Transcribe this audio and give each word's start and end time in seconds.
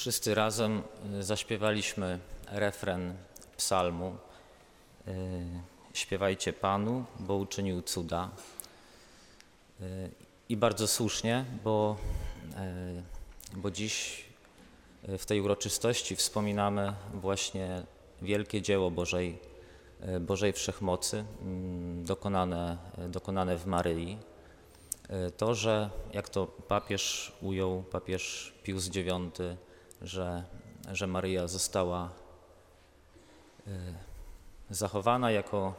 Wszyscy 0.00 0.34
razem 0.34 0.82
y, 1.18 1.22
zaśpiewaliśmy 1.22 2.18
refren 2.48 3.14
psalmu 3.56 4.16
y, 5.08 5.12
Śpiewajcie 5.92 6.52
Panu, 6.52 7.04
bo 7.18 7.36
uczynił 7.36 7.82
cuda. 7.82 8.30
Y, 9.80 10.10
I 10.48 10.56
bardzo 10.56 10.88
słusznie, 10.88 11.44
bo, 11.64 11.96
bo 13.56 13.70
dziś 13.70 14.24
w 15.18 15.26
tej 15.26 15.40
uroczystości 15.40 16.16
wspominamy 16.16 16.92
właśnie 17.14 17.82
wielkie 18.22 18.62
dzieło 18.62 18.90
Bożej, 18.90 19.38
Bożej 20.20 20.52
Wszechmocy 20.52 21.24
dokonane, 22.04 22.78
dokonane 23.08 23.56
w 23.56 23.66
Maryi. 23.66 24.18
To, 25.36 25.54
że 25.54 25.90
jak 26.12 26.28
to 26.28 26.46
papież 26.46 27.32
ujął, 27.42 27.82
papież 27.82 28.54
Pius 28.62 28.86
IX, 28.96 29.40
że, 30.02 30.44
że 30.92 31.06
Maryja 31.06 31.46
została 31.46 32.10
y, 33.66 33.70
zachowana 34.70 35.30
jako, 35.30 35.74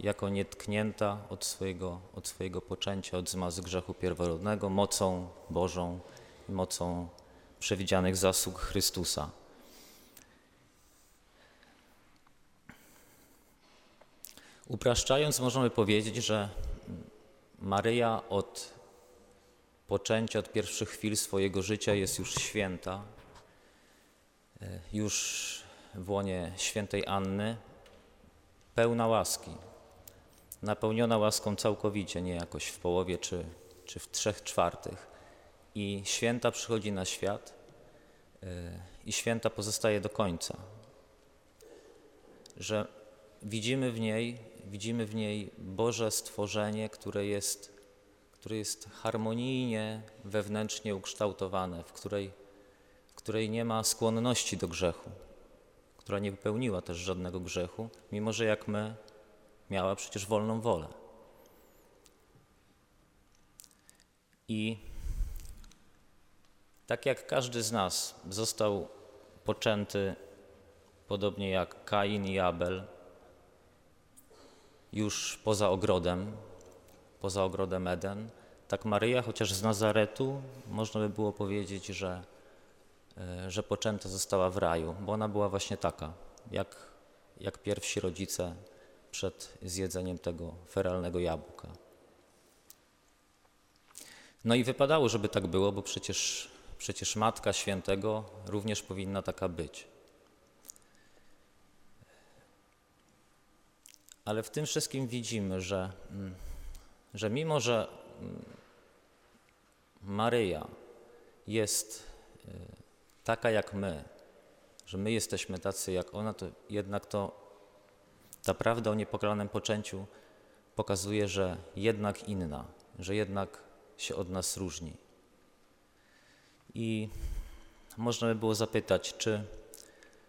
jako 0.00 0.28
nietknięta 0.28 1.18
od 1.30 1.44
swojego, 1.44 2.00
od 2.14 2.28
swojego 2.28 2.60
poczęcia, 2.60 3.18
od 3.18 3.30
zmazy 3.30 3.62
grzechu 3.62 3.94
pierworodnego, 3.94 4.68
mocą 4.68 5.28
Bożą 5.50 6.00
i 6.48 6.52
mocą 6.52 7.08
przewidzianych 7.60 8.16
zasług 8.16 8.60
Chrystusa. 8.60 9.30
Upraszczając, 14.68 15.40
możemy 15.40 15.70
powiedzieć, 15.70 16.16
że 16.16 16.48
Maryja 17.58 18.22
od 18.28 18.74
poczęcia, 19.88 20.38
od 20.38 20.52
pierwszych 20.52 20.88
chwil 20.88 21.16
swojego 21.16 21.62
życia 21.62 21.94
jest 21.94 22.18
już 22.18 22.34
święta, 22.34 23.02
już 24.92 25.62
w 25.94 26.10
łonie 26.10 26.52
świętej 26.56 27.06
Anny, 27.06 27.56
pełna 28.74 29.06
łaski, 29.06 29.50
napełniona 30.62 31.18
łaską 31.18 31.56
całkowicie, 31.56 32.22
nie 32.22 32.34
jakoś 32.34 32.66
w 32.66 32.78
połowie 32.78 33.18
czy, 33.18 33.44
czy 33.84 33.98
w 33.98 34.10
trzech 34.10 34.42
czwartych. 34.42 35.06
I 35.74 36.02
święta 36.04 36.50
przychodzi 36.50 36.92
na 36.92 37.04
świat 37.04 37.54
e, 38.42 38.46
i 39.04 39.12
święta 39.12 39.50
pozostaje 39.50 40.00
do 40.00 40.08
końca. 40.08 40.56
Że 42.56 42.86
widzimy 43.42 43.92
w 43.92 44.00
niej, 44.00 44.38
widzimy 44.64 45.06
w 45.06 45.14
niej 45.14 45.50
Boże 45.58 46.10
stworzenie, 46.10 46.88
które 46.88 47.26
jest, 47.26 47.72
które 48.32 48.56
jest 48.56 48.88
harmonijnie, 48.90 50.02
wewnętrznie 50.24 50.96
ukształtowane, 50.96 51.84
w 51.84 51.92
której 51.92 52.45
której 53.26 53.50
nie 53.50 53.64
ma 53.64 53.84
skłonności 53.84 54.56
do 54.56 54.68
grzechu, 54.68 55.10
która 55.96 56.18
nie 56.18 56.30
wypełniła 56.30 56.82
też 56.82 56.96
żadnego 56.96 57.40
grzechu, 57.40 57.88
mimo 58.12 58.32
że 58.32 58.44
jak 58.44 58.68
my 58.68 58.94
miała 59.70 59.96
przecież 59.96 60.26
wolną 60.26 60.60
wolę. 60.60 60.88
I 64.48 64.78
tak 66.86 67.06
jak 67.06 67.26
każdy 67.26 67.62
z 67.62 67.72
nas 67.72 68.20
został 68.30 68.88
poczęty, 69.44 70.14
podobnie 71.08 71.50
jak 71.50 71.84
Kain 71.84 72.26
i 72.26 72.38
Abel, 72.38 72.84
już 74.92 75.40
poza 75.44 75.70
ogrodem, 75.70 76.36
poza 77.20 77.44
ogrodem 77.44 77.88
Eden, 77.88 78.30
tak 78.68 78.84
Maryja, 78.84 79.22
chociaż 79.22 79.52
z 79.52 79.62
Nazaretu, 79.62 80.42
można 80.70 81.00
by 81.00 81.08
było 81.08 81.32
powiedzieć, 81.32 81.86
że 81.86 82.35
że 83.48 83.62
poczęta 83.62 84.08
została 84.08 84.50
w 84.50 84.56
raju, 84.56 84.94
bo 85.00 85.12
ona 85.12 85.28
była 85.28 85.48
właśnie 85.48 85.76
taka, 85.76 86.12
jak, 86.50 86.76
jak 87.40 87.58
pierwsi 87.58 88.00
rodzice 88.00 88.54
przed 89.10 89.58
zjedzeniem 89.62 90.18
tego 90.18 90.54
feralnego 90.68 91.18
jabłka. 91.18 91.68
No 94.44 94.54
i 94.54 94.64
wypadało, 94.64 95.08
żeby 95.08 95.28
tak 95.28 95.46
było, 95.46 95.72
bo 95.72 95.82
przecież, 95.82 96.50
przecież 96.78 97.16
Matka 97.16 97.52
Świętego 97.52 98.24
również 98.46 98.82
powinna 98.82 99.22
taka 99.22 99.48
być. 99.48 99.86
Ale 104.24 104.42
w 104.42 104.50
tym 104.50 104.66
wszystkim 104.66 105.06
widzimy, 105.06 105.60
że, 105.60 105.92
mm, 106.10 106.34
że 107.14 107.30
mimo, 107.30 107.60
że 107.60 107.88
mm, 108.20 108.44
Maryja 110.02 110.66
jest 111.46 112.02
e, 112.48 112.75
taka 113.26 113.50
jak 113.50 113.74
my, 113.74 114.04
że 114.86 114.98
my 114.98 115.12
jesteśmy 115.12 115.58
tacy 115.58 115.92
jak 115.92 116.14
ona, 116.14 116.34
to 116.34 116.46
jednak 116.70 117.06
to 117.06 117.46
ta 118.42 118.54
prawda 118.54 118.90
o 118.90 118.94
niepokalanym 118.94 119.48
poczęciu 119.48 120.06
pokazuje, 120.76 121.28
że 121.28 121.56
jednak 121.76 122.28
inna, 122.28 122.64
że 122.98 123.14
jednak 123.14 123.62
się 123.96 124.14
od 124.16 124.30
nas 124.30 124.56
różni. 124.56 124.96
I 126.74 127.08
można 127.96 128.28
by 128.28 128.34
było 128.34 128.54
zapytać, 128.54 129.14
czy 129.18 129.44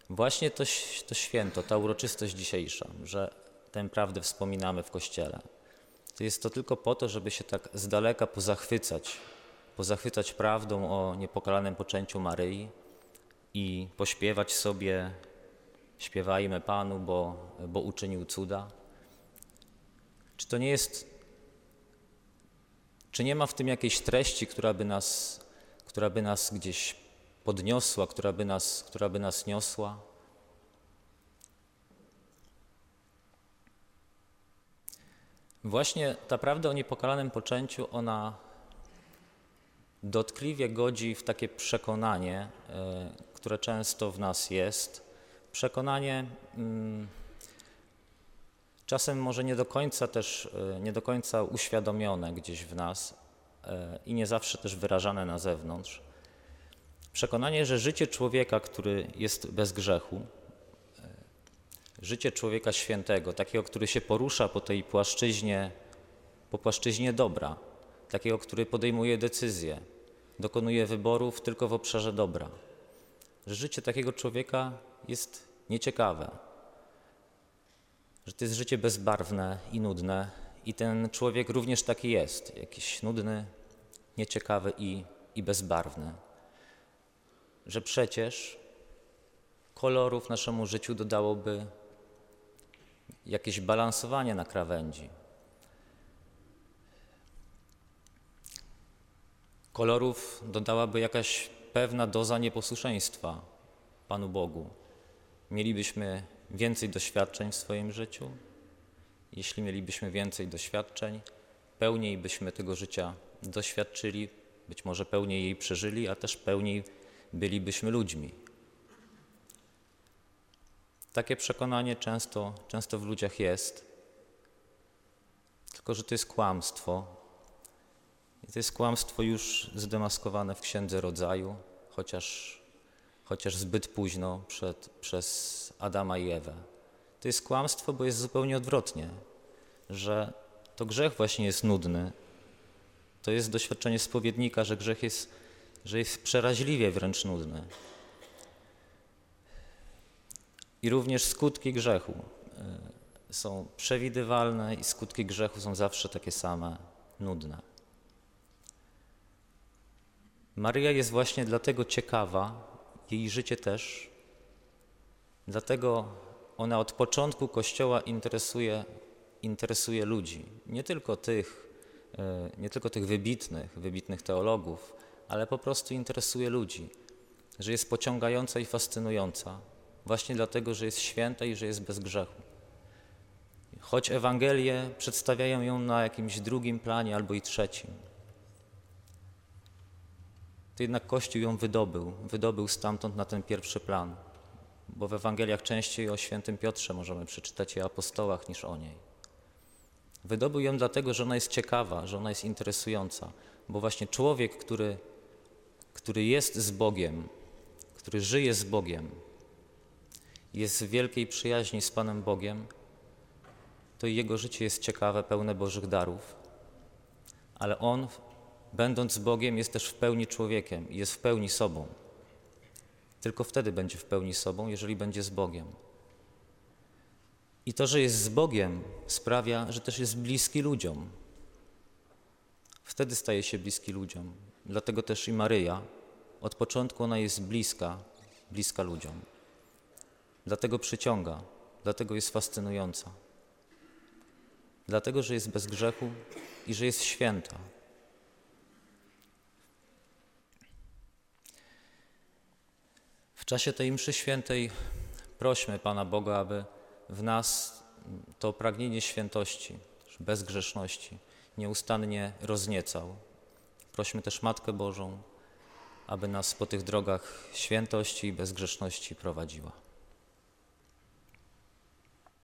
właśnie 0.09 0.52
to, 0.52 0.64
to 1.08 1.16
święto, 1.16 1.64
ta 1.64 1.78
uroczystość 1.78 2.34
dzisiejsza, 2.34 2.88
że 3.03 3.34
tę 3.72 3.90
prawdę 3.90 4.22
wspominamy 4.22 4.84
w 4.84 4.91
Kościele, 4.91 5.40
to 6.16 6.24
jest 6.24 6.44
to 6.44 6.50
tylko 6.50 6.78
po 6.78 6.96
to, 6.96 7.09
żeby 7.09 7.31
się 7.31 7.44
tak 7.44 7.69
z 7.74 7.88
daleka 7.88 8.28
pozachwycać, 8.28 9.18
pozachwycać 9.75 10.34
prawdą 10.34 10.90
o 10.90 11.16
niepokalanym 11.16 11.75
poczęciu 11.75 12.19
Maryi, 12.19 12.69
i 13.57 13.88
pośpiewać 13.97 14.53
sobie 14.53 15.12
śpiewajmy 15.97 16.62
Panu, 16.62 17.00
bo, 17.00 17.35
bo 17.68 17.79
uczynił 17.79 18.25
cuda? 18.25 18.68
Czy 20.38 20.47
to 20.47 20.57
nie 20.57 20.69
jest, 20.69 21.07
czy 23.12 23.23
nie 23.23 23.35
ma 23.35 23.46
w 23.47 23.53
tym 23.53 23.67
jakiejś 23.67 24.00
treści, 24.00 24.47
która 24.47 24.73
by 24.73 24.85
nas, 24.85 25.40
która 25.85 26.09
by 26.09 26.22
nas 26.22 26.53
gdzieś 26.53 26.96
podniosła, 27.44 28.07
która 28.07 28.34
by 28.34 28.46
nas, 28.46 28.84
która 28.88 29.09
by 29.09 29.19
nas 29.19 29.46
niosła? 29.46 30.00
Właśnie 35.63 36.16
ta 36.28 36.38
prawda 36.38 36.69
o 36.69 36.73
niepokalanym 36.73 37.31
poczęciu, 37.31 37.88
ona 37.91 38.38
dotkliwie 40.03 40.69
godzi 40.69 41.16
w 41.16 41.23
takie 41.23 41.50
przekonanie, 41.50 42.47
e, 42.69 43.27
które 43.47 43.59
często 43.59 44.12
w 44.12 44.19
nas 44.19 44.50
jest. 44.50 45.03
Przekonanie 45.52 46.25
mm, 46.58 47.08
czasem 48.85 49.22
może 49.22 49.44
nie 49.44 49.56
do 49.56 49.66
końca 49.66 50.08
też, 50.08 50.50
e, 50.75 50.80
nie 50.80 50.94
do 50.94 51.02
końca 51.02 51.44
uświadomione 51.44 52.34
gdzieś 52.34 52.66
w 52.66 52.75
nas 52.75 53.18
e, 53.63 54.00
i 54.06 54.13
nie 54.13 54.28
zawsze 54.28 54.58
też 54.58 54.75
wyrażane 54.75 55.25
na 55.25 55.40
zewnątrz. 55.40 56.02
Przekonanie, 57.13 57.66
że 57.66 57.80
życie 57.80 58.08
człowieka, 58.08 58.59
który 58.59 59.08
jest 59.16 59.52
bez 59.52 59.72
grzechu, 59.72 60.22
życie 62.02 62.31
człowieka 62.31 62.72
świętego, 62.72 63.34
takiego, 63.34 63.64
który 63.64 63.88
się 63.88 64.02
porusza 64.02 64.50
po 64.50 64.62
tej 64.62 64.84
płaszczyźnie, 64.84 65.72
po 66.52 66.58
płaszczyźnie 66.58 67.14
dobra, 67.14 67.56
takiego, 68.09 68.38
który 68.38 68.66
podejmuje 68.66 69.18
decyzje, 69.18 69.79
dokonuje 70.40 70.85
wyborów 70.85 71.41
tylko 71.41 71.68
w 71.68 71.74
obszarze 71.74 72.14
dobra. 72.14 72.50
Że 73.47 73.56
życie 73.56 73.81
takiego 73.81 74.13
człowieka 74.13 74.72
jest 75.08 75.47
nieciekawe, 75.69 76.31
że 78.25 78.34
to 78.34 78.46
jest 78.46 78.56
życie 78.56 78.78
bezbarwne 78.78 79.59
i 79.72 79.80
nudne, 79.80 80.31
i 80.66 80.74
ten 80.74 81.09
człowiek 81.09 81.50
również 81.50 81.84
taki 81.84 82.12
jest, 82.12 82.58
jakiś 82.58 83.03
nudny, 83.03 83.46
nieciekawy 84.18 84.74
i, 84.78 85.03
i 85.35 85.44
bezbarwny. 85.44 86.13
Że 87.66 87.81
przecież 87.81 88.59
kolorów 89.76 90.29
naszemu 90.29 90.66
życiu 90.66 90.96
dodałoby 90.96 91.66
jakieś 93.26 93.61
balansowanie 93.61 94.35
na 94.35 94.46
krawędzi, 94.46 95.09
kolorów 99.73 100.44
dodałaby 100.46 100.99
jakaś 100.99 101.57
pewna 101.78 102.08
doza 102.08 102.38
nieposłuszeństwa 102.38 103.41
Panu 104.08 104.29
Bogu. 104.29 104.70
Mielibyśmy 105.52 106.24
więcej 106.50 106.90
doświadczeń 106.90 107.52
w 107.52 107.56
swoim 107.56 107.91
życiu. 107.91 108.29
Jeśli 109.32 109.64
mielibyśmy 109.64 110.12
więcej 110.12 110.47
doświadczeń, 110.47 111.22
pełniej 111.79 112.18
byśmy 112.18 112.52
tego 112.52 112.76
życia 112.76 113.14
doświadczyli, 113.44 114.29
być 114.70 114.85
może 114.85 115.06
pełniej 115.06 115.44
jej 115.44 115.56
przeżyli, 115.56 116.08
a 116.08 116.16
też 116.16 116.38
pełniej 116.38 116.84
bylibyśmy 117.34 117.91
ludźmi. 117.91 118.32
Takie 121.14 121.35
przekonanie 121.35 121.96
często, 121.96 122.53
często 122.68 123.00
w 123.00 123.06
ludziach 123.06 123.40
jest, 123.40 123.85
tylko 125.72 125.94
że 125.94 126.03
to 126.03 126.14
jest 126.14 126.26
kłamstwo, 126.26 127.18
i 128.44 128.52
to 128.52 128.59
jest 128.59 128.72
kłamstwo 128.72 129.23
już 129.23 129.72
zdemaskowane 129.76 130.56
w 130.56 130.62
Księdze 130.62 131.02
Rodzaju, 131.02 131.56
chociaż, 131.97 132.58
chociaż 133.26 133.55
zbyt 133.55 133.88
późno 133.88 134.41
przed, 134.47 134.90
przez 135.02 135.73
Adama 135.79 136.17
i 136.17 136.32
Ewę. 136.32 136.53
To 137.22 137.28
jest 137.28 137.41
kłamstwo, 137.41 137.94
bo 137.94 138.05
jest 138.05 138.17
zupełnie 138.17 138.58
odwrotnie, 138.58 139.09
że 139.90 140.34
to 140.76 140.85
grzech 140.85 141.14
właśnie 141.14 141.46
jest 141.46 141.64
nudny. 141.64 142.11
To 143.22 143.32
jest 143.32 143.52
doświadczenie 143.52 143.99
spowiednika, 143.99 144.64
że 144.64 144.78
grzech 144.78 145.03
jest, 145.03 145.29
że 145.85 145.99
jest 145.99 146.23
przeraźliwie 146.23 146.91
wręcz 146.91 147.26
nudny. 147.26 147.64
I 150.82 150.90
również 150.90 151.23
skutki 151.23 151.73
grzechu 151.73 152.14
y, 153.29 153.34
są 153.34 153.67
przewidywalne 153.78 154.76
i 154.76 154.84
skutki 154.84 155.26
grzechu 155.26 155.61
są 155.61 155.76
zawsze 155.76 156.09
takie 156.09 156.32
same, 156.32 156.78
nudne. 157.20 157.58
Maryja 160.58 160.92
jest 160.92 161.12
właśnie 161.12 161.46
dlatego 161.46 161.86
ciekawa, 161.86 162.68
jej 163.12 163.30
życie 163.30 163.58
też, 163.58 164.09
dlatego 165.48 166.06
ona 166.58 166.80
od 166.80 166.92
początku 166.92 167.48
Kościoła 167.48 168.02
interesuje, 168.02 168.86
interesuje 169.42 170.06
ludzi, 170.06 170.46
nie 170.66 170.84
tylko 170.84 171.16
tych, 171.16 171.68
y, 172.58 172.62
nie 172.62 172.70
tylko 172.70 172.90
tych 172.90 173.08
wybitnych, 173.08 173.80
wybitnych 173.80 174.22
teologów, 174.22 174.94
ale 175.28 175.48
po 175.48 175.58
prostu 175.58 175.94
interesuje 175.94 176.50
ludzi, 176.50 176.90
że 177.59 177.72
jest 177.72 177.90
pociągająca 177.90 178.59
i 178.59 178.66
fascynująca, 178.66 179.59
właśnie 180.06 180.36
dlatego, 180.36 180.74
że 180.74 180.86
jest 180.86 181.00
święta 181.00 181.46
i 181.46 181.56
że 181.56 181.66
jest 181.66 181.82
bez 181.82 182.00
grzechu. 182.00 182.42
Choć 183.80 184.12
Ewangelie 184.12 184.90
przedstawiają 184.98 185.62
ją 185.62 185.80
na 185.80 186.04
jakimś 186.04 186.40
drugim 186.40 186.80
planie 186.80 187.16
albo 187.16 187.34
i 187.34 187.42
trzecim, 187.42 187.92
to 190.78 190.84
jednak 190.84 191.08
Kościół 191.08 191.41
ją 191.41 191.58
wydobył, 191.58 192.12
wydobył 192.12 192.68
stamtąd 192.68 193.16
na 193.16 193.26
ten 193.26 193.44
pierwszy 193.44 193.79
plan, 193.79 194.16
bo 194.90 195.08
w 195.08 195.14
Ewangeliach 195.14 195.64
częściej 195.64 196.09
o 196.09 196.18
świętym 196.18 196.58
Piotrze 196.58 196.94
możemy 196.94 197.26
przeczytać 197.26 197.76
i 197.76 197.82
apostołach 197.82 198.50
niż 198.50 198.66
o 198.66 198.78
niej. 198.78 198.96
Wydobył 200.26 200.62
ją 200.62 200.78
dlatego, 200.78 201.14
że 201.14 201.24
ona 201.24 201.35
jest 201.35 201.52
ciekawa, 201.52 202.08
że 202.08 202.18
ona 202.18 202.29
jest 202.29 202.44
interesująca, 202.44 203.32
bo 203.70 203.79
właśnie 203.79 204.08
człowiek, 204.08 204.58
który, 204.58 204.97
który 205.94 206.26
jest 206.26 206.56
z 206.56 206.72
Bogiem, 206.72 207.30
który 207.96 208.22
żyje 208.22 208.53
z 208.53 208.64
Bogiem, 208.64 209.09
jest 210.53 210.84
w 210.84 210.90
wielkiej 210.90 211.28
przyjaźni 211.28 211.82
z 211.82 211.91
Panem 211.91 212.23
Bogiem, 212.23 212.68
to 214.00 214.08
jego 214.08 214.38
życie 214.38 214.64
jest 214.64 214.82
ciekawe, 214.82 215.23
pełne 215.23 215.56
Bożych 215.56 215.88
darów, 215.88 216.35
ale 217.56 217.80
on, 217.80 218.08
będąc 218.73 219.17
Bogiem, 219.17 219.58
jest 219.58 219.73
też 219.73 219.90
w 219.90 219.93
pełni 219.93 220.28
człowiekiem 220.28 220.90
i 220.90 220.97
jest 220.97 221.14
w 221.14 221.17
pełni 221.17 221.49
sobą. 221.49 221.87
Tylko 223.22 223.43
wtedy 223.43 223.72
będzie 223.72 223.97
w 223.97 224.05
pełni 224.05 224.34
sobą, 224.34 224.67
jeżeli 224.67 224.96
będzie 224.96 225.23
z 225.23 225.29
Bogiem. 225.29 225.66
I 227.66 227.73
to, 227.73 227.87
że 227.87 228.02
jest 228.02 228.16
z 228.16 228.29
Bogiem, 228.29 228.84
sprawia, 229.08 229.72
że 229.72 229.81
też 229.81 229.99
jest 229.99 230.17
bliski 230.17 230.61
ludziom. 230.61 231.09
Wtedy 232.84 233.16
staje 233.16 233.43
się 233.43 233.59
bliski 233.59 233.91
ludziom. 233.91 234.34
Dlatego 234.66 235.03
też 235.03 235.28
i 235.28 235.34
Maryja, 235.34 235.81
od 236.41 236.55
początku 236.55 237.03
ona 237.03 237.17
jest 237.17 237.41
bliska, 237.41 237.97
bliska 238.52 238.84
ludziom. 238.84 239.22
Dlatego 240.46 240.79
przyciąga, 240.79 241.41
dlatego 241.84 242.16
jest 242.16 242.29
fascynująca. 242.29 243.11
Dlatego, 244.87 245.23
że 245.23 245.34
jest 245.34 245.49
bez 245.49 245.67
grzechu 245.67 246.09
i 246.67 246.73
że 246.73 246.85
jest 246.85 247.03
święta. 247.03 247.58
Czasie 253.47 253.73
tej 253.73 253.91
mszy 253.91 254.14
świętej 254.14 254.72
prośmy 255.40 255.79
Pana 255.79 256.05
Boga, 256.05 256.38
aby 256.38 256.63
w 257.10 257.24
nas 257.24 257.79
to 258.39 258.53
pragnienie 258.53 259.01
świętości, 259.01 259.77
bezgrzeszności 260.20 261.17
nieustannie 261.58 262.34
rozniecał. 262.41 263.15
Prośmy 263.91 264.22
też 264.22 264.41
Matkę 264.41 264.74
Bożą, 264.74 265.22
aby 266.08 266.27
nas 266.27 266.53
po 266.53 266.65
tych 266.65 266.84
drogach 266.84 267.44
świętości 267.53 268.27
i 268.27 268.34
bezgrzeszności 268.34 269.15
prowadziła. 269.15 269.87